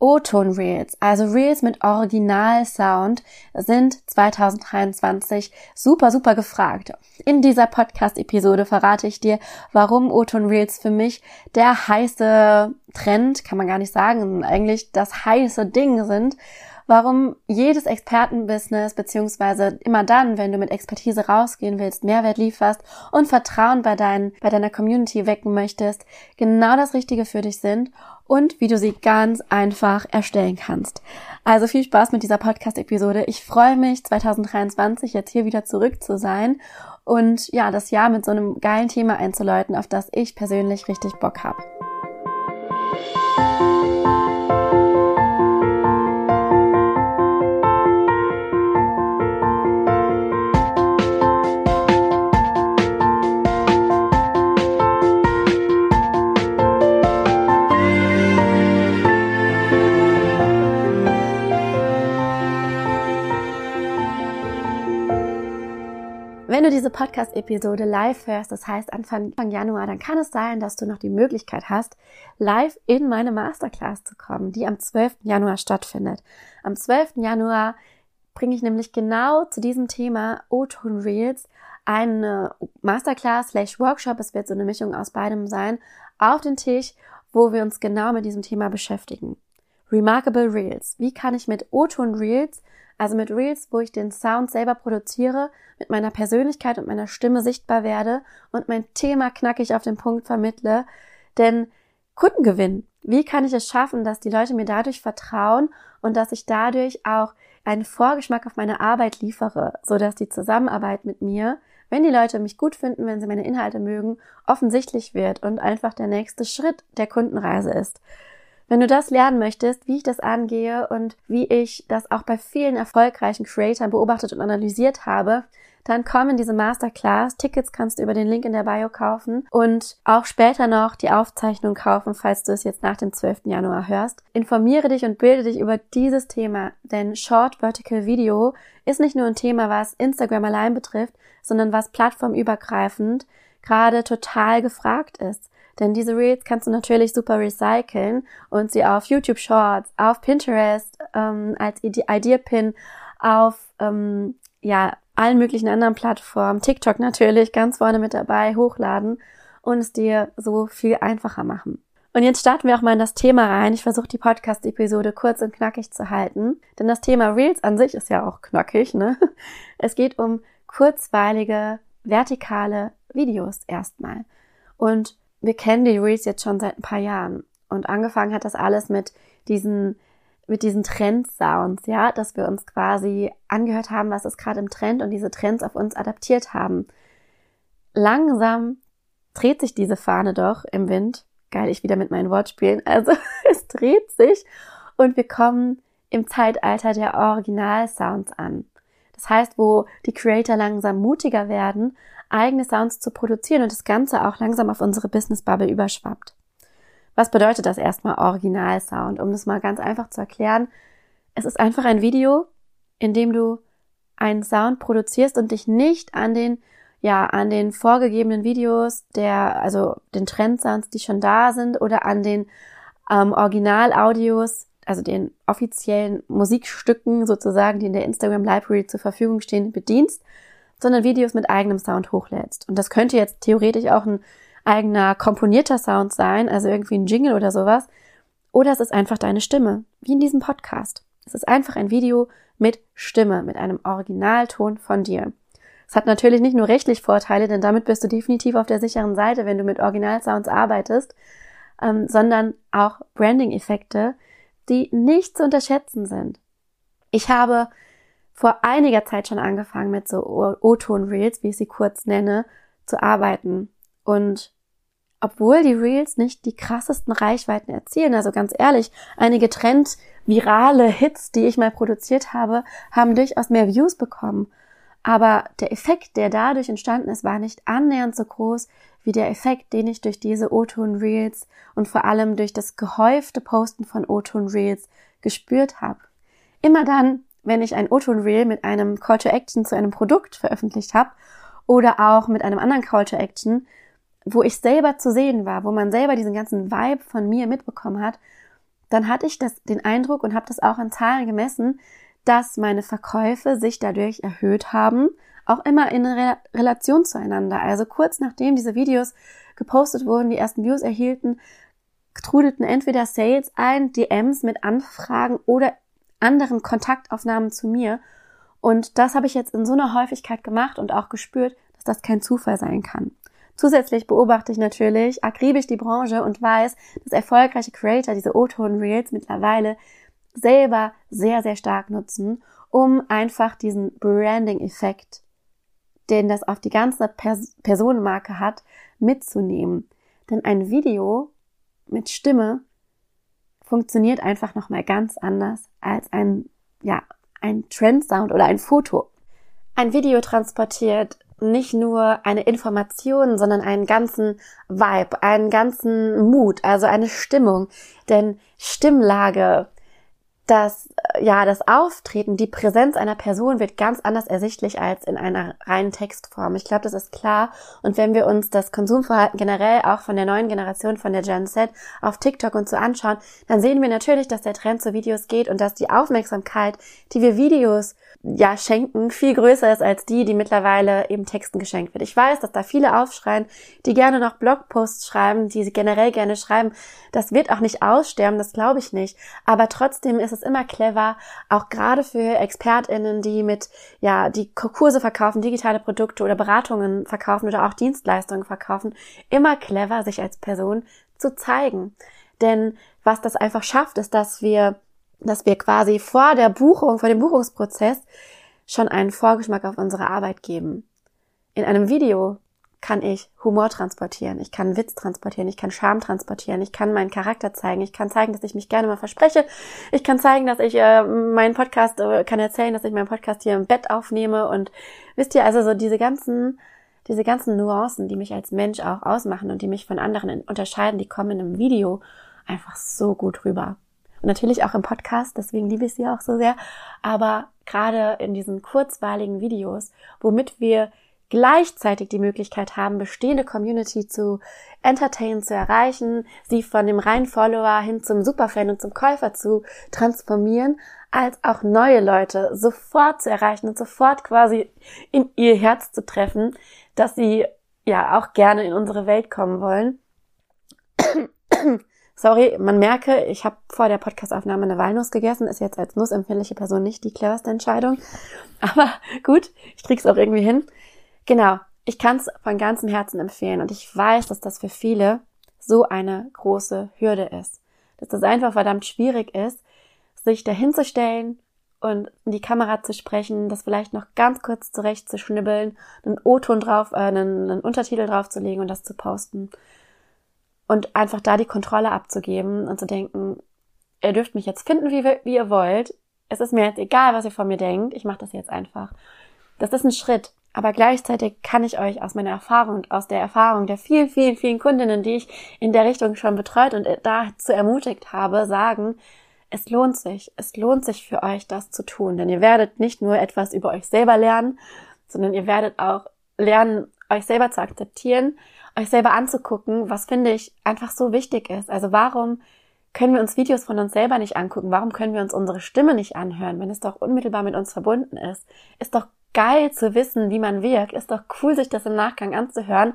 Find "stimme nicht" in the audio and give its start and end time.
525.60-526.16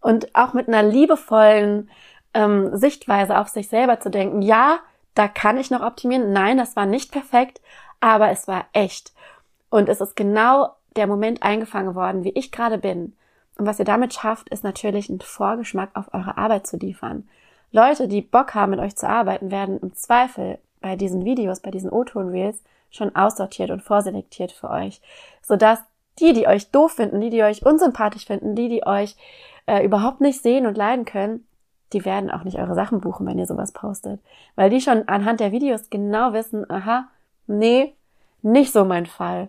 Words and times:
und 0.00 0.34
auch 0.34 0.52
mit 0.52 0.68
einer 0.68 0.82
liebevollen 0.82 1.90
ähm, 2.34 2.76
Sichtweise 2.76 3.38
auf 3.38 3.48
sich 3.48 3.68
selber 3.68 4.00
zu 4.00 4.10
denken. 4.10 4.42
Ja, 4.42 4.78
da 5.14 5.28
kann 5.28 5.58
ich 5.58 5.70
noch 5.70 5.82
optimieren. 5.82 6.32
Nein, 6.32 6.58
das 6.58 6.76
war 6.76 6.86
nicht 6.86 7.12
perfekt, 7.12 7.60
aber 8.00 8.30
es 8.30 8.48
war 8.48 8.66
echt. 8.72 9.12
Und 9.68 9.88
es 9.88 10.00
ist 10.00 10.16
genau 10.16 10.74
der 10.96 11.06
Moment 11.06 11.42
eingefangen 11.42 11.94
worden, 11.94 12.24
wie 12.24 12.30
ich 12.30 12.52
gerade 12.52 12.78
bin. 12.78 13.14
Und 13.56 13.66
was 13.66 13.78
ihr 13.78 13.84
damit 13.84 14.14
schafft, 14.14 14.48
ist 14.48 14.64
natürlich 14.64 15.10
einen 15.10 15.20
Vorgeschmack 15.20 15.90
auf 15.94 16.12
eure 16.14 16.38
Arbeit 16.38 16.66
zu 16.66 16.76
liefern. 16.76 17.28
Leute, 17.72 18.08
die 18.08 18.22
Bock 18.22 18.54
haben, 18.54 18.70
mit 18.70 18.80
euch 18.80 18.96
zu 18.96 19.08
arbeiten, 19.08 19.50
werden 19.50 19.78
im 19.80 19.94
Zweifel 19.94 20.58
bei 20.80 20.96
diesen 20.96 21.24
Videos, 21.24 21.60
bei 21.60 21.70
diesen 21.70 21.90
O-Ton-Reels 21.90 22.62
schon 22.90 23.14
aussortiert 23.14 23.70
und 23.70 23.82
vorselektiert 23.82 24.52
für 24.52 24.70
euch, 24.70 25.00
sodass 25.42 25.78
die, 26.18 26.32
die 26.32 26.46
euch 26.46 26.70
doof 26.70 26.92
finden, 26.92 27.20
die, 27.20 27.30
die 27.30 27.42
euch 27.42 27.64
unsympathisch 27.64 28.26
finden, 28.26 28.54
die, 28.54 28.68
die 28.68 28.86
euch 28.86 29.16
äh, 29.66 29.84
überhaupt 29.84 30.20
nicht 30.20 30.42
sehen 30.42 30.66
und 30.66 30.76
leiden 30.76 31.04
können, 31.04 31.46
die 31.92 32.04
werden 32.04 32.30
auch 32.30 32.44
nicht 32.44 32.58
eure 32.58 32.74
Sachen 32.74 33.00
buchen, 33.00 33.26
wenn 33.26 33.38
ihr 33.38 33.46
sowas 33.46 33.72
postet. 33.72 34.20
Weil 34.54 34.70
die 34.70 34.80
schon 34.80 35.08
anhand 35.08 35.40
der 35.40 35.52
Videos 35.52 35.90
genau 35.90 36.32
wissen, 36.32 36.70
aha, 36.70 37.08
nee, 37.46 37.94
nicht 38.42 38.72
so 38.72 38.84
mein 38.84 39.06
Fall 39.06 39.48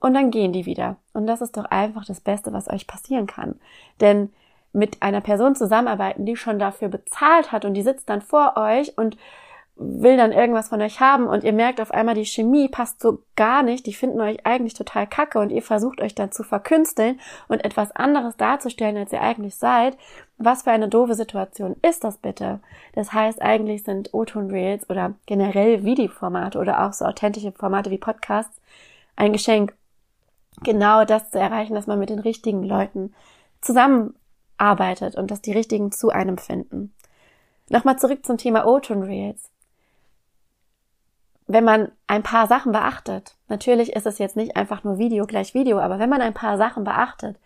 und 0.00 0.14
dann 0.14 0.30
gehen 0.30 0.52
die 0.52 0.66
wieder. 0.66 0.96
Und 1.12 1.26
das 1.26 1.40
ist 1.40 1.56
doch 1.56 1.64
einfach 1.66 2.04
das 2.04 2.20
Beste, 2.20 2.52
was 2.52 2.68
euch 2.70 2.86
passieren 2.86 3.26
kann. 3.26 3.56
Denn 4.00 4.30
mit 4.72 5.02
einer 5.02 5.20
Person 5.20 5.56
zusammenarbeiten, 5.56 6.26
die 6.26 6.36
schon 6.36 6.58
dafür 6.58 6.88
bezahlt 6.88 7.52
hat 7.52 7.64
und 7.64 7.74
die 7.74 7.82
sitzt 7.82 8.08
dann 8.08 8.22
vor 8.22 8.56
euch 8.56 8.96
und 8.96 9.16
will 9.78 10.16
dann 10.16 10.32
irgendwas 10.32 10.68
von 10.68 10.82
euch 10.82 10.98
haben 10.98 11.28
und 11.28 11.44
ihr 11.44 11.52
merkt 11.52 11.80
auf 11.80 11.92
einmal, 11.92 12.16
die 12.16 12.24
Chemie 12.24 12.68
passt 12.68 13.00
so 13.00 13.22
gar 13.36 13.62
nicht, 13.62 13.86
die 13.86 13.94
finden 13.94 14.20
euch 14.20 14.44
eigentlich 14.44 14.74
total 14.74 15.06
kacke 15.06 15.38
und 15.38 15.50
ihr 15.50 15.62
versucht 15.62 16.00
euch 16.00 16.16
dann 16.16 16.32
zu 16.32 16.42
verkünsteln 16.42 17.20
und 17.46 17.64
etwas 17.64 17.92
anderes 17.92 18.36
darzustellen, 18.36 18.96
als 18.96 19.12
ihr 19.12 19.22
eigentlich 19.22 19.54
seid. 19.54 19.96
Was 20.36 20.62
für 20.62 20.72
eine 20.72 20.88
doofe 20.88 21.14
Situation 21.14 21.76
ist 21.82 22.02
das 22.02 22.18
bitte? 22.18 22.58
Das 22.94 23.12
heißt, 23.12 23.40
eigentlich 23.40 23.84
sind 23.84 24.12
O-Ton-Reels 24.12 24.90
oder 24.90 25.14
generell 25.26 25.84
Videoformate 25.84 26.58
oder 26.58 26.84
auch 26.84 26.92
so 26.92 27.04
authentische 27.04 27.52
Formate 27.52 27.90
wie 27.90 27.98
Podcasts 27.98 28.60
ein 29.14 29.32
Geschenk, 29.32 29.74
genau 30.64 31.04
das 31.04 31.30
zu 31.30 31.38
erreichen, 31.38 31.74
dass 31.74 31.86
man 31.86 32.00
mit 32.00 32.10
den 32.10 32.18
richtigen 32.18 32.64
Leuten 32.64 33.14
zusammenarbeitet 33.60 35.14
und 35.14 35.30
dass 35.30 35.40
die 35.40 35.52
richtigen 35.52 35.92
zu 35.92 36.10
einem 36.10 36.36
finden. 36.36 36.92
Nochmal 37.68 37.98
zurück 37.98 38.26
zum 38.26 38.38
Thema 38.38 38.66
O-Ton 38.66 39.04
Reels 39.04 39.50
wenn 41.48 41.64
man 41.64 41.90
ein 42.06 42.22
paar 42.22 42.46
Sachen 42.46 42.72
beachtet, 42.72 43.34
natürlich 43.48 43.94
ist 43.96 44.06
es 44.06 44.18
jetzt 44.18 44.36
nicht 44.36 44.56
einfach 44.56 44.84
nur 44.84 44.98
Video 44.98 45.26
gleich 45.26 45.54
Video, 45.54 45.80
aber 45.80 45.98
wenn 45.98 46.10
man 46.10 46.20
ein 46.20 46.34
paar 46.34 46.58
Sachen 46.58 46.84
beachtet, 46.84 47.36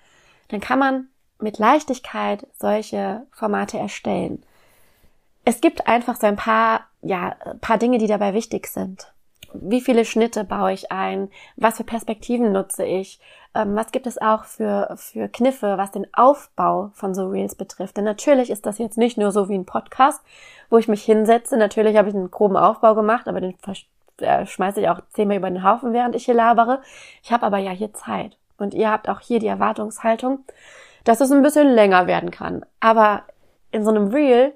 dann 0.48 0.60
kann 0.60 0.80
man 0.80 1.08
mit 1.38 1.58
Leichtigkeit 1.58 2.46
solche 2.58 3.26
Formate 3.30 3.78
erstellen. 3.78 4.42
Es 5.44 5.60
gibt 5.60 5.86
einfach 5.86 6.16
so 6.16 6.26
ein 6.26 6.36
paar, 6.36 6.88
ja, 7.00 7.36
paar 7.60 7.78
Dinge, 7.78 7.98
die 7.98 8.06
dabei 8.06 8.34
wichtig 8.34 8.66
sind. 8.66 9.11
Wie 9.54 9.80
viele 9.80 10.04
Schnitte 10.04 10.44
baue 10.44 10.72
ich 10.72 10.92
ein? 10.92 11.30
Was 11.56 11.76
für 11.76 11.84
Perspektiven 11.84 12.52
nutze 12.52 12.84
ich? 12.84 13.20
Ähm, 13.54 13.76
was 13.76 13.92
gibt 13.92 14.06
es 14.06 14.20
auch 14.20 14.44
für, 14.44 14.94
für 14.96 15.28
Kniffe, 15.28 15.78
was 15.78 15.90
den 15.90 16.06
Aufbau 16.14 16.90
von 16.94 17.14
so 17.14 17.28
Reels 17.28 17.54
betrifft? 17.54 17.96
Denn 17.96 18.04
natürlich 18.04 18.50
ist 18.50 18.66
das 18.66 18.78
jetzt 18.78 18.98
nicht 18.98 19.18
nur 19.18 19.30
so 19.32 19.48
wie 19.48 19.54
ein 19.54 19.66
Podcast, 19.66 20.22
wo 20.70 20.78
ich 20.78 20.88
mich 20.88 21.02
hinsetze. 21.02 21.56
Natürlich 21.56 21.96
habe 21.96 22.08
ich 22.08 22.14
einen 22.14 22.30
groben 22.30 22.56
Aufbau 22.56 22.94
gemacht, 22.94 23.28
aber 23.28 23.40
den 23.40 23.54
äh, 24.18 24.46
schmeiße 24.46 24.80
ich 24.80 24.88
auch 24.88 25.00
zehnmal 25.10 25.36
über 25.36 25.50
den 25.50 25.64
Haufen, 25.64 25.92
während 25.92 26.14
ich 26.14 26.24
hier 26.24 26.34
labere. 26.34 26.80
Ich 27.22 27.32
habe 27.32 27.46
aber 27.46 27.58
ja 27.58 27.70
hier 27.70 27.92
Zeit. 27.92 28.38
Und 28.58 28.74
ihr 28.74 28.90
habt 28.90 29.08
auch 29.08 29.20
hier 29.20 29.40
die 29.40 29.48
Erwartungshaltung, 29.48 30.44
dass 31.04 31.20
es 31.20 31.32
ein 31.32 31.42
bisschen 31.42 31.68
länger 31.68 32.06
werden 32.06 32.30
kann. 32.30 32.64
Aber 32.80 33.24
in 33.70 33.84
so 33.84 33.90
einem 33.90 34.08
Reel, 34.08 34.54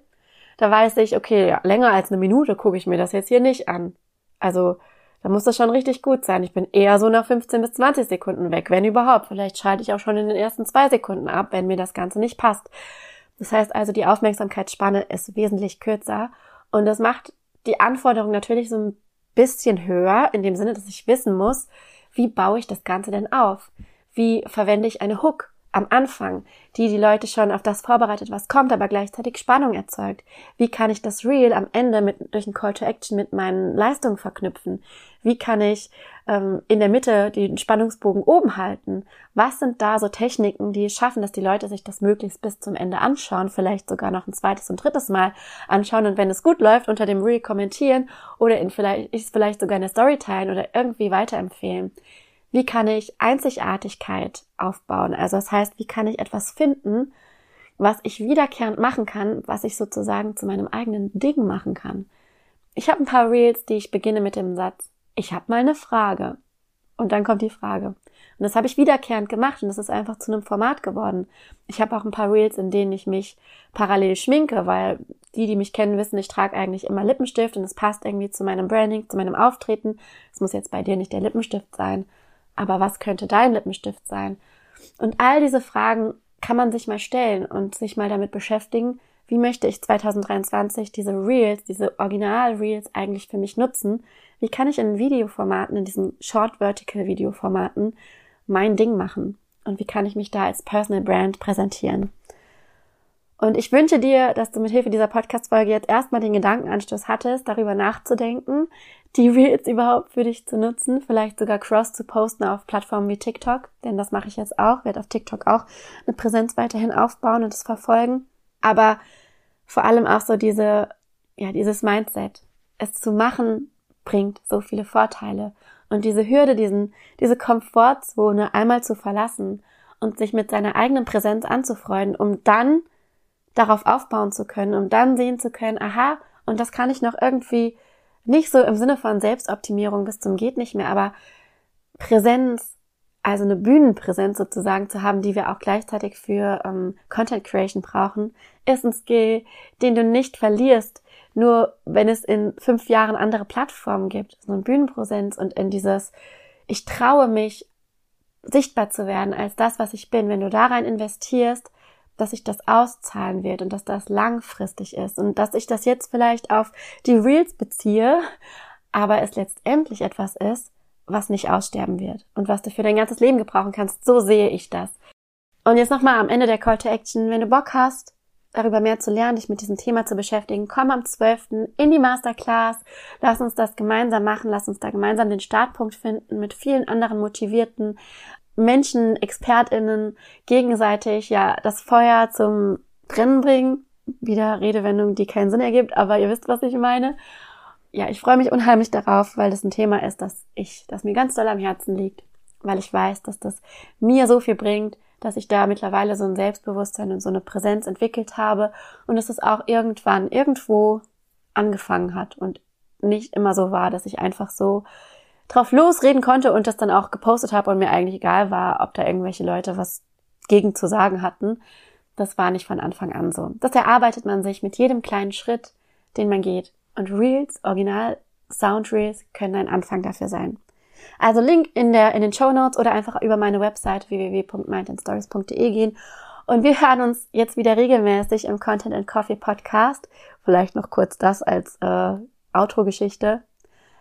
da 0.58 0.70
weiß 0.70 0.96
ich, 0.98 1.16
okay, 1.16 1.48
ja, 1.48 1.60
länger 1.64 1.92
als 1.92 2.10
eine 2.10 2.18
Minute 2.18 2.54
gucke 2.54 2.76
ich 2.76 2.86
mir 2.86 2.98
das 2.98 3.12
jetzt 3.12 3.28
hier 3.28 3.40
nicht 3.40 3.68
an. 3.68 3.94
Also, 4.38 4.76
da 5.22 5.28
muss 5.28 5.44
das 5.44 5.56
schon 5.56 5.70
richtig 5.70 6.02
gut 6.02 6.24
sein. 6.24 6.42
Ich 6.42 6.52
bin 6.52 6.68
eher 6.72 6.98
so 6.98 7.08
nach 7.08 7.26
15 7.26 7.60
bis 7.60 7.72
20 7.72 8.08
Sekunden 8.08 8.50
weg, 8.50 8.70
wenn 8.70 8.84
überhaupt. 8.84 9.26
Vielleicht 9.26 9.58
schalte 9.58 9.82
ich 9.82 9.92
auch 9.92 9.98
schon 9.98 10.16
in 10.16 10.28
den 10.28 10.36
ersten 10.36 10.66
zwei 10.66 10.88
Sekunden 10.88 11.28
ab, 11.28 11.48
wenn 11.50 11.66
mir 11.66 11.76
das 11.76 11.94
Ganze 11.94 12.20
nicht 12.20 12.38
passt. 12.38 12.70
Das 13.38 13.52
heißt 13.52 13.74
also, 13.74 13.92
die 13.92 14.06
Aufmerksamkeitsspanne 14.06 15.02
ist 15.02 15.36
wesentlich 15.36 15.80
kürzer 15.80 16.30
und 16.70 16.86
das 16.86 16.98
macht 16.98 17.32
die 17.66 17.80
Anforderung 17.80 18.30
natürlich 18.30 18.68
so 18.68 18.76
ein 18.76 18.96
bisschen 19.34 19.86
höher, 19.86 20.30
in 20.32 20.42
dem 20.42 20.56
Sinne, 20.56 20.72
dass 20.72 20.86
ich 20.86 21.06
wissen 21.06 21.36
muss, 21.36 21.68
wie 22.12 22.28
baue 22.28 22.58
ich 22.58 22.66
das 22.66 22.84
Ganze 22.84 23.10
denn 23.10 23.30
auf? 23.32 23.70
Wie 24.14 24.44
verwende 24.46 24.88
ich 24.88 25.02
eine 25.02 25.22
Hook 25.22 25.52
am 25.76 25.86
Anfang, 25.90 26.46
die 26.78 26.88
die 26.88 26.96
Leute 26.96 27.26
schon 27.26 27.52
auf 27.52 27.62
das 27.62 27.82
vorbereitet, 27.82 28.30
was 28.30 28.48
kommt, 28.48 28.72
aber 28.72 28.88
gleichzeitig 28.88 29.36
Spannung 29.36 29.74
erzeugt? 29.74 30.24
Wie 30.56 30.68
kann 30.68 30.88
ich 30.88 31.02
das 31.02 31.26
Real 31.26 31.52
am 31.52 31.66
Ende 31.72 32.00
mit, 32.00 32.32
durch 32.32 32.46
ein 32.46 32.54
Call 32.54 32.72
to 32.72 32.86
Action 32.86 33.14
mit 33.14 33.34
meinen 33.34 33.76
Leistungen 33.76 34.16
verknüpfen? 34.16 34.82
Wie 35.22 35.36
kann 35.36 35.60
ich 35.60 35.90
ähm, 36.26 36.62
in 36.68 36.78
der 36.78 36.88
Mitte 36.88 37.30
den 37.30 37.58
Spannungsbogen 37.58 38.22
oben 38.22 38.56
halten? 38.56 39.04
Was 39.34 39.58
sind 39.58 39.82
da 39.82 39.98
so 39.98 40.08
Techniken, 40.08 40.72
die 40.72 40.88
schaffen, 40.88 41.20
dass 41.20 41.32
die 41.32 41.42
Leute 41.42 41.68
sich 41.68 41.84
das 41.84 42.00
möglichst 42.00 42.40
bis 42.40 42.58
zum 42.58 42.74
Ende 42.74 42.98
anschauen, 42.98 43.50
vielleicht 43.50 43.90
sogar 43.90 44.10
noch 44.10 44.26
ein 44.26 44.32
zweites 44.32 44.70
und 44.70 44.82
drittes 44.82 45.10
Mal 45.10 45.34
anschauen 45.68 46.06
und 46.06 46.16
wenn 46.16 46.30
es 46.30 46.42
gut 46.42 46.62
läuft, 46.62 46.88
unter 46.88 47.04
dem 47.04 47.22
Reel 47.22 47.40
kommentieren 47.40 48.08
oder 48.38 48.58
in 48.58 48.70
vielleicht, 48.70 49.12
ich 49.12 49.26
vielleicht 49.26 49.60
sogar 49.60 49.76
eine 49.76 49.90
Story 49.90 50.16
teilen 50.16 50.50
oder 50.50 50.74
irgendwie 50.74 51.10
weiterempfehlen? 51.10 51.92
Wie 52.56 52.64
kann 52.64 52.86
ich 52.88 53.20
Einzigartigkeit 53.20 54.44
aufbauen? 54.56 55.12
Also 55.12 55.36
das 55.36 55.52
heißt, 55.52 55.78
wie 55.78 55.84
kann 55.84 56.06
ich 56.06 56.18
etwas 56.18 56.52
finden, 56.52 57.12
was 57.76 57.98
ich 58.02 58.18
wiederkehrend 58.18 58.78
machen 58.78 59.04
kann, 59.04 59.42
was 59.44 59.62
ich 59.64 59.76
sozusagen 59.76 60.38
zu 60.38 60.46
meinem 60.46 60.66
eigenen 60.66 61.10
Ding 61.12 61.46
machen 61.46 61.74
kann? 61.74 62.08
Ich 62.74 62.88
habe 62.88 63.00
ein 63.00 63.04
paar 63.04 63.30
Reels, 63.30 63.66
die 63.66 63.74
ich 63.74 63.90
beginne 63.90 64.22
mit 64.22 64.36
dem 64.36 64.56
Satz, 64.56 64.88
ich 65.16 65.34
habe 65.34 65.44
mal 65.48 65.60
eine 65.60 65.74
Frage. 65.74 66.38
Und 66.96 67.12
dann 67.12 67.24
kommt 67.24 67.42
die 67.42 67.50
Frage. 67.50 67.88
Und 67.88 67.96
das 68.38 68.56
habe 68.56 68.66
ich 68.66 68.78
wiederkehrend 68.78 69.28
gemacht 69.28 69.62
und 69.62 69.68
das 69.68 69.76
ist 69.76 69.90
einfach 69.90 70.18
zu 70.18 70.32
einem 70.32 70.40
Format 70.40 70.82
geworden. 70.82 71.28
Ich 71.66 71.82
habe 71.82 71.94
auch 71.94 72.06
ein 72.06 72.10
paar 72.10 72.32
Reels, 72.32 72.56
in 72.56 72.70
denen 72.70 72.92
ich 72.92 73.06
mich 73.06 73.36
parallel 73.74 74.16
schminke, 74.16 74.64
weil 74.64 74.98
die, 75.34 75.46
die 75.46 75.56
mich 75.56 75.74
kennen, 75.74 75.98
wissen, 75.98 76.16
ich 76.16 76.28
trage 76.28 76.56
eigentlich 76.56 76.84
immer 76.84 77.04
Lippenstift 77.04 77.58
und 77.58 77.64
es 77.64 77.74
passt 77.74 78.06
irgendwie 78.06 78.30
zu 78.30 78.44
meinem 78.44 78.66
Branding, 78.66 79.10
zu 79.10 79.18
meinem 79.18 79.34
Auftreten. 79.34 79.98
Es 80.32 80.40
muss 80.40 80.54
jetzt 80.54 80.70
bei 80.70 80.82
dir 80.82 80.96
nicht 80.96 81.12
der 81.12 81.20
Lippenstift 81.20 81.76
sein, 81.76 82.06
aber 82.56 82.80
was 82.80 82.98
könnte 82.98 83.26
dein 83.26 83.52
Lippenstift 83.52 84.06
sein? 84.06 84.38
Und 84.98 85.16
all 85.18 85.40
diese 85.40 85.60
Fragen 85.60 86.14
kann 86.40 86.56
man 86.56 86.72
sich 86.72 86.86
mal 86.88 86.98
stellen 86.98 87.46
und 87.46 87.74
sich 87.74 87.96
mal 87.96 88.08
damit 88.08 88.30
beschäftigen, 88.30 89.00
wie 89.28 89.38
möchte 89.38 89.66
ich 89.66 89.82
2023 89.82 90.92
diese 90.92 91.12
Reels, 91.12 91.64
diese 91.64 91.98
Original-Reels 91.98 92.94
eigentlich 92.94 93.28
für 93.28 93.38
mich 93.38 93.56
nutzen? 93.56 94.04
Wie 94.38 94.48
kann 94.48 94.68
ich 94.68 94.78
in 94.78 94.98
Videoformaten, 94.98 95.76
in 95.76 95.84
diesen 95.84 96.16
Short 96.20 96.58
Vertical 96.58 97.06
Videoformaten 97.06 97.96
mein 98.46 98.76
Ding 98.76 98.96
machen? 98.96 99.36
Und 99.64 99.80
wie 99.80 99.84
kann 99.84 100.06
ich 100.06 100.14
mich 100.14 100.30
da 100.30 100.46
als 100.46 100.62
Personal 100.62 101.02
Brand 101.02 101.40
präsentieren? 101.40 102.10
Und 103.38 103.56
ich 103.56 103.70
wünsche 103.72 103.98
dir, 103.98 104.32
dass 104.34 104.50
du 104.50 104.60
mit 104.60 104.70
Hilfe 104.70 104.90
dieser 104.90 105.08
Podcast-Folge 105.08 105.70
jetzt 105.70 105.88
erstmal 105.88 106.20
den 106.20 106.32
Gedankenanstoß 106.32 107.06
hattest, 107.06 107.46
darüber 107.48 107.74
nachzudenken, 107.74 108.68
die 109.16 109.28
Reels 109.30 109.66
überhaupt 109.66 110.12
für 110.12 110.24
dich 110.24 110.46
zu 110.46 110.56
nutzen, 110.56 111.02
vielleicht 111.02 111.38
sogar 111.38 111.58
cross 111.58 111.92
zu 111.92 112.04
posten 112.04 112.44
auf 112.44 112.66
Plattformen 112.66 113.08
wie 113.08 113.18
TikTok, 113.18 113.68
denn 113.84 113.98
das 113.98 114.10
mache 114.10 114.28
ich 114.28 114.36
jetzt 114.36 114.58
auch, 114.58 114.84
werde 114.84 115.00
auf 115.00 115.06
TikTok 115.06 115.46
auch 115.46 115.66
eine 116.06 116.16
Präsenz 116.16 116.56
weiterhin 116.56 116.92
aufbauen 116.92 117.44
und 117.44 117.52
es 117.52 117.62
verfolgen 117.62 118.26
aber 118.66 118.98
vor 119.64 119.84
allem 119.84 120.06
auch 120.06 120.20
so 120.20 120.36
diese, 120.36 120.88
ja, 121.36 121.52
dieses 121.52 121.82
Mindset. 121.82 122.42
Es 122.78 122.94
zu 122.94 123.12
machen 123.12 123.70
bringt 124.04 124.40
so 124.44 124.60
viele 124.60 124.84
Vorteile. 124.84 125.52
Und 125.88 126.04
diese 126.04 126.26
Hürde, 126.26 126.56
diesen, 126.56 126.92
diese 127.20 127.36
Komfortzone 127.36 128.54
einmal 128.54 128.82
zu 128.82 128.96
verlassen 128.96 129.62
und 130.00 130.18
sich 130.18 130.32
mit 130.32 130.50
seiner 130.50 130.74
eigenen 130.74 131.04
Präsenz 131.04 131.44
anzufreuen, 131.44 132.16
um 132.16 132.42
dann 132.42 132.82
darauf 133.56 133.86
aufbauen 133.86 134.30
zu 134.30 134.44
können, 134.44 134.74
um 134.74 134.88
dann 134.88 135.16
sehen 135.16 135.40
zu 135.40 135.50
können, 135.50 135.80
aha, 135.80 136.18
und 136.44 136.60
das 136.60 136.70
kann 136.70 136.90
ich 136.90 137.02
noch 137.02 137.14
irgendwie 137.20 137.76
nicht 138.24 138.50
so 138.50 138.62
im 138.62 138.76
Sinne 138.76 138.96
von 138.96 139.20
Selbstoptimierung 139.20 140.04
bis 140.04 140.20
zum 140.20 140.36
geht 140.36 140.56
nicht 140.56 140.74
mehr, 140.74 140.88
aber 140.88 141.12
Präsenz, 141.98 142.76
also 143.22 143.44
eine 143.44 143.56
Bühnenpräsenz 143.56 144.38
sozusagen 144.38 144.88
zu 144.88 145.02
haben, 145.02 145.22
die 145.22 145.34
wir 145.34 145.50
auch 145.50 145.58
gleichzeitig 145.58 146.16
für 146.16 146.60
ähm, 146.64 146.96
Content 147.08 147.44
Creation 147.44 147.82
brauchen, 147.82 148.34
ist 148.66 148.84
ein 148.84 148.92
Skill, 148.92 149.44
den 149.82 149.94
du 149.94 150.04
nicht 150.04 150.36
verlierst, 150.36 151.02
nur 151.34 151.76
wenn 151.84 152.08
es 152.08 152.24
in 152.24 152.54
fünf 152.58 152.88
Jahren 152.88 153.16
andere 153.16 153.44
Plattformen 153.44 154.08
gibt, 154.08 154.36
so 154.40 154.52
eine 154.52 154.62
Bühnenpräsenz 154.62 155.38
und 155.38 155.54
in 155.54 155.70
dieses, 155.70 156.12
ich 156.66 156.84
traue 156.84 157.26
mich, 157.26 157.66
sichtbar 158.42 158.90
zu 158.90 159.06
werden 159.06 159.34
als 159.34 159.56
das, 159.56 159.78
was 159.80 159.92
ich 159.92 160.10
bin. 160.10 160.28
Wenn 160.28 160.40
du 160.40 160.50
da 160.50 160.66
rein 160.66 160.84
investierst, 160.84 161.70
dass 162.16 162.30
sich 162.30 162.44
das 162.44 162.66
auszahlen 162.66 163.42
wird 163.42 163.62
und 163.62 163.72
dass 163.72 163.84
das 163.84 164.08
langfristig 164.08 164.96
ist 164.96 165.18
und 165.18 165.38
dass 165.38 165.54
ich 165.54 165.66
das 165.66 165.84
jetzt 165.84 166.10
vielleicht 166.10 166.50
auf 166.50 166.72
die 167.06 167.16
Reels 167.16 167.54
beziehe, 167.54 168.20
aber 168.92 169.22
es 169.22 169.36
letztendlich 169.36 170.00
etwas 170.00 170.36
ist, 170.36 170.72
was 171.06 171.28
nicht 171.28 171.50
aussterben 171.50 172.00
wird 172.00 172.26
und 172.34 172.48
was 172.48 172.62
du 172.62 172.70
für 172.70 172.82
dein 172.82 172.96
ganzes 172.96 173.20
Leben 173.20 173.38
gebrauchen 173.38 173.72
kannst. 173.72 174.04
So 174.04 174.20
sehe 174.20 174.48
ich 174.48 174.70
das. 174.70 174.90
Und 175.64 175.76
jetzt 175.76 175.90
nochmal 175.90 176.18
am 176.18 176.28
Ende 176.28 176.46
der 176.46 176.58
Call 176.58 176.78
to 176.78 176.88
Action. 176.88 177.30
Wenn 177.30 177.40
du 177.40 177.46
Bock 177.46 177.74
hast, 177.74 178.14
darüber 178.52 178.80
mehr 178.80 178.98
zu 178.98 179.10
lernen, 179.10 179.36
dich 179.36 179.48
mit 179.48 179.60
diesem 179.60 179.76
Thema 179.76 180.06
zu 180.06 180.16
beschäftigen, 180.16 180.66
komm 180.66 180.90
am 180.90 181.04
12. 181.04 181.68
in 181.76 181.90
die 181.90 181.98
Masterclass. 181.98 182.78
Lass 183.20 183.40
uns 183.40 183.54
das 183.54 183.76
gemeinsam 183.76 184.24
machen. 184.24 184.50
Lass 184.50 184.68
uns 184.68 184.80
da 184.80 184.90
gemeinsam 184.90 185.28
den 185.28 185.40
Startpunkt 185.40 185.94
finden 185.94 186.38
mit 186.38 186.54
vielen 186.54 186.88
anderen 186.88 187.18
motivierten 187.18 187.98
Menschen, 188.56 189.16
ExpertInnen, 189.16 190.16
gegenseitig 190.46 191.30
ja 191.30 191.56
das 191.62 191.80
Feuer 191.80 192.30
zum 192.30 192.78
Brennen 193.08 193.40
bringen. 193.40 193.86
Wieder 194.20 194.60
Redewendung, 194.60 195.14
die 195.14 195.26
keinen 195.26 195.50
Sinn 195.50 195.60
ergibt, 195.60 195.96
aber 195.96 196.18
ihr 196.18 196.28
wisst, 196.28 196.48
was 196.48 196.62
ich 196.62 196.74
meine 196.74 197.16
ja, 197.96 198.10
ich 198.10 198.20
freue 198.20 198.36
mich 198.36 198.52
unheimlich 198.52 198.90
darauf, 198.90 199.38
weil 199.38 199.50
das 199.50 199.64
ein 199.64 199.70
Thema 199.70 200.02
ist, 200.02 200.20
das 200.20 200.44
ich, 200.54 200.84
das 200.86 201.02
mir 201.02 201.14
ganz 201.14 201.34
doll 201.34 201.48
am 201.48 201.58
Herzen 201.58 201.96
liegt, 201.96 202.22
weil 202.60 202.78
ich 202.78 202.92
weiß, 202.92 203.22
dass 203.22 203.38
das 203.38 203.62
mir 204.00 204.26
so 204.26 204.38
viel 204.38 204.54
bringt, 204.54 204.98
dass 205.18 205.38
ich 205.38 205.48
da 205.48 205.66
mittlerweile 205.66 206.14
so 206.14 206.24
ein 206.24 206.36
Selbstbewusstsein 206.36 207.10
und 207.10 207.20
so 207.20 207.30
eine 207.30 207.40
Präsenz 207.40 207.86
entwickelt 207.86 208.36
habe 208.36 208.70
und 209.06 209.16
dass 209.16 209.30
es 209.30 209.42
auch 209.42 209.62
irgendwann 209.66 210.28
irgendwo 210.28 211.00
angefangen 211.54 212.14
hat 212.14 212.36
und 212.36 212.60
nicht 213.00 213.34
immer 213.34 213.54
so 213.54 213.70
war, 213.70 213.90
dass 213.90 214.04
ich 214.04 214.18
einfach 214.18 214.50
so 214.50 214.84
drauf 215.48 215.72
losreden 215.72 216.22
konnte 216.22 216.52
und 216.52 216.66
das 216.66 216.76
dann 216.76 216.90
auch 216.90 217.10
gepostet 217.10 217.52
habe 217.52 217.70
und 217.70 217.78
mir 217.78 217.90
eigentlich 217.90 218.16
egal 218.16 218.50
war, 218.50 218.80
ob 218.80 218.94
da 218.94 219.06
irgendwelche 219.06 219.44
Leute 219.44 219.76
was 219.76 220.02
gegen 220.48 220.74
zu 220.74 220.88
sagen 220.88 221.22
hatten. 221.22 221.60
Das 222.16 222.38
war 222.38 222.50
nicht 222.50 222.66
von 222.66 222.80
Anfang 222.80 223.12
an 223.12 223.32
so. 223.32 223.52
Das 223.60 223.74
erarbeitet 223.74 224.24
man 224.24 224.42
sich 224.42 224.62
mit 224.62 224.76
jedem 224.78 225.02
kleinen 225.02 225.32
Schritt, 225.32 225.74
den 226.16 226.28
man 226.28 226.42
geht 226.42 226.72
Und 226.96 227.10
Reels, 227.10 227.60
Original 227.62 228.18
Sound 228.50 228.92
Reels, 228.92 229.24
können 229.32 229.54
ein 229.54 229.68
Anfang 229.68 230.02
dafür 230.02 230.28
sein. 230.28 230.58
Also 231.18 231.40
Link 231.40 231.68
in 231.74 231.92
der, 231.92 232.14
in 232.14 232.22
den 232.22 232.32
Show 232.32 232.52
Notes 232.52 232.78
oder 232.78 232.92
einfach 232.92 233.20
über 233.20 233.36
meine 233.36 233.60
Website 233.60 234.08
www.mindandstories.de 234.10 235.70
gehen. 235.70 235.96
Und 236.46 236.62
wir 236.62 236.80
hören 236.80 237.00
uns 237.00 237.28
jetzt 237.32 237.56
wieder 237.56 237.76
regelmäßig 237.76 238.44
im 238.44 238.60
Content 238.60 238.94
and 238.94 239.06
Coffee 239.06 239.36
Podcast. 239.36 240.08
Vielleicht 240.44 240.76
noch 240.76 240.90
kurz 240.90 241.18
das 241.18 241.42
als 241.42 241.76
äh, 241.80 242.14
Outro-Geschichte. 242.52 243.42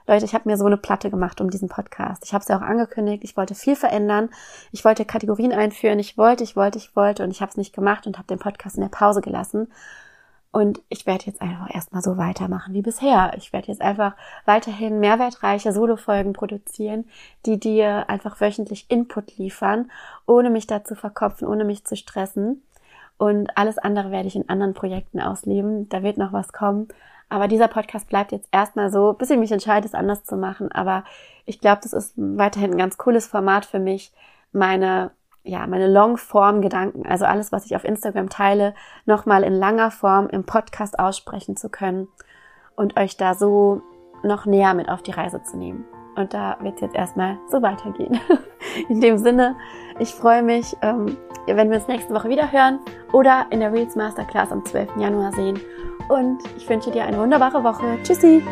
Leute, 0.08 0.26
ich 0.26 0.36
habe 0.36 0.48
mir 0.48 0.58
so 0.58 0.66
eine 0.66 0.78
Platte 0.78 1.10
gemacht 1.10 1.42
um 1.42 1.50
diesen 1.50 1.68
Podcast. 1.68 2.24
Ich 2.26 2.34
habe 2.34 2.42
es 2.44 2.48
ja 2.48 2.58
auch 2.58 2.62
angekündigt. 2.62 3.24
Ich 3.24 3.36
wollte 3.36 3.56
viel 3.56 3.76
verändern. 3.76 4.30
Ich 4.72 4.86
wollte 4.86 5.04
Kategorien 5.04 5.52
einführen. 5.52 5.98
Ich 6.00 6.18
wollte, 6.18 6.44
ich 6.44 6.56
wollte, 6.56 6.78
ich 6.78 6.96
wollte 6.96 7.24
und 7.24 7.32
ich 7.32 7.42
habe 7.42 7.50
es 7.50 7.58
nicht 7.58 7.74
gemacht 7.74 8.06
und 8.06 8.18
habe 8.18 8.28
den 8.28 8.40
Podcast 8.40 8.76
in 8.76 8.84
der 8.84 8.90
Pause 8.90 9.22
gelassen. 9.22 9.68
Und 10.52 10.82
ich 10.88 11.06
werde 11.06 11.26
jetzt 11.26 11.42
einfach 11.42 11.74
erstmal 11.74 12.02
so 12.02 12.18
weitermachen 12.18 12.74
wie 12.74 12.82
bisher. 12.82 13.34
Ich 13.36 13.52
werde 13.52 13.68
jetzt 13.68 13.82
einfach 13.82 14.16
weiterhin 14.46 15.02
mehrwertreiche 15.02 15.74
Solo-Folgen 15.74 16.32
produzieren, 16.32 17.10
die 17.46 17.60
dir 17.60 18.10
einfach 18.10 18.40
wöchentlich 18.40 18.86
Input 18.90 19.38
liefern, 19.38 19.92
ohne 20.26 20.50
mich 20.50 20.66
dazu 20.66 20.96
verkopfen, 20.96 21.46
ohne 21.46 21.66
mich 21.66 21.84
zu 21.84 21.98
stressen. 21.98 22.64
Und 23.18 23.58
alles 23.58 23.78
andere 23.78 24.12
werde 24.12 24.28
ich 24.28 24.36
in 24.36 24.48
anderen 24.48 24.74
Projekten 24.74 25.20
ausleben. 25.20 25.90
Da 25.90 26.04
wird 26.04 26.18
noch 26.18 26.32
was 26.32 26.54
kommen. 26.54 26.88
Aber 27.30 27.48
dieser 27.48 27.68
Podcast 27.68 28.08
bleibt 28.10 28.32
jetzt 28.32 28.48
erstmal 28.52 28.92
so, 28.92 29.14
bis 29.14 29.30
ich 29.30 29.38
mich 29.38 29.52
entscheide, 29.52 29.88
es 29.88 29.96
anders 29.96 30.24
zu 30.24 30.38
machen. 30.38 30.72
Aber 30.72 31.04
ich 31.46 31.60
glaube, 31.60 31.82
das 31.84 31.94
ist 31.94 32.14
weiterhin 32.18 32.72
ein 32.72 32.78
ganz 32.78 32.98
cooles 32.98 33.28
Format 33.28 33.66
für 33.66 33.80
mich, 33.80 34.14
meine 34.52 35.12
ja, 35.46 35.68
meine 35.68 35.88
Longform-Gedanken, 35.88 37.06
also 37.06 37.26
alles, 37.26 37.52
was 37.52 37.66
ich 37.66 37.76
auf 37.76 37.84
Instagram 37.84 38.30
teile, 38.30 38.74
nochmal 39.06 39.44
in 39.44 39.54
langer 39.54 39.92
Form 39.92 40.28
im 40.28 40.44
Podcast 40.44 40.98
aussprechen 40.98 41.56
zu 41.56 41.70
können 41.70 42.08
und 42.76 43.00
euch 43.00 43.16
da 43.16 43.36
so 43.36 43.82
noch 44.24 44.46
näher 44.46 44.74
mit 44.74 44.90
auf 44.90 45.04
die 45.04 45.12
Reise 45.12 45.44
zu 45.44 45.56
nehmen. 45.56 45.86
Und 46.16 46.34
da 46.34 46.58
wird 46.62 46.76
es 46.76 46.82
jetzt 46.82 46.96
erstmal 46.96 47.38
so 47.50 47.62
weitergehen. 47.62 48.20
in 48.90 49.02
dem 49.02 49.18
Sinne, 49.18 49.56
ich 50.00 50.10
freue 50.10 50.44
mich, 50.44 50.76
wenn 50.82 51.70
wir 51.70 51.78
uns 51.78 51.88
nächste 51.88 52.14
Woche 52.14 52.30
wieder 52.30 52.52
hören 52.52 52.80
oder 53.12 53.46
in 53.50 53.60
der 53.60 53.72
Reels 53.72 53.96
Masterclass 53.96 54.52
am 54.52 54.64
12. 54.66 54.98
Januar 54.98 55.32
sehen. 55.34 55.60
Und 56.10 56.40
ich 56.58 56.70
wünsche 56.70 56.92
dir 56.92 57.04
eine 57.04 57.18
wunderbare 57.18 57.64
Woche. 57.64 57.98
Tschüssi! 58.04 58.44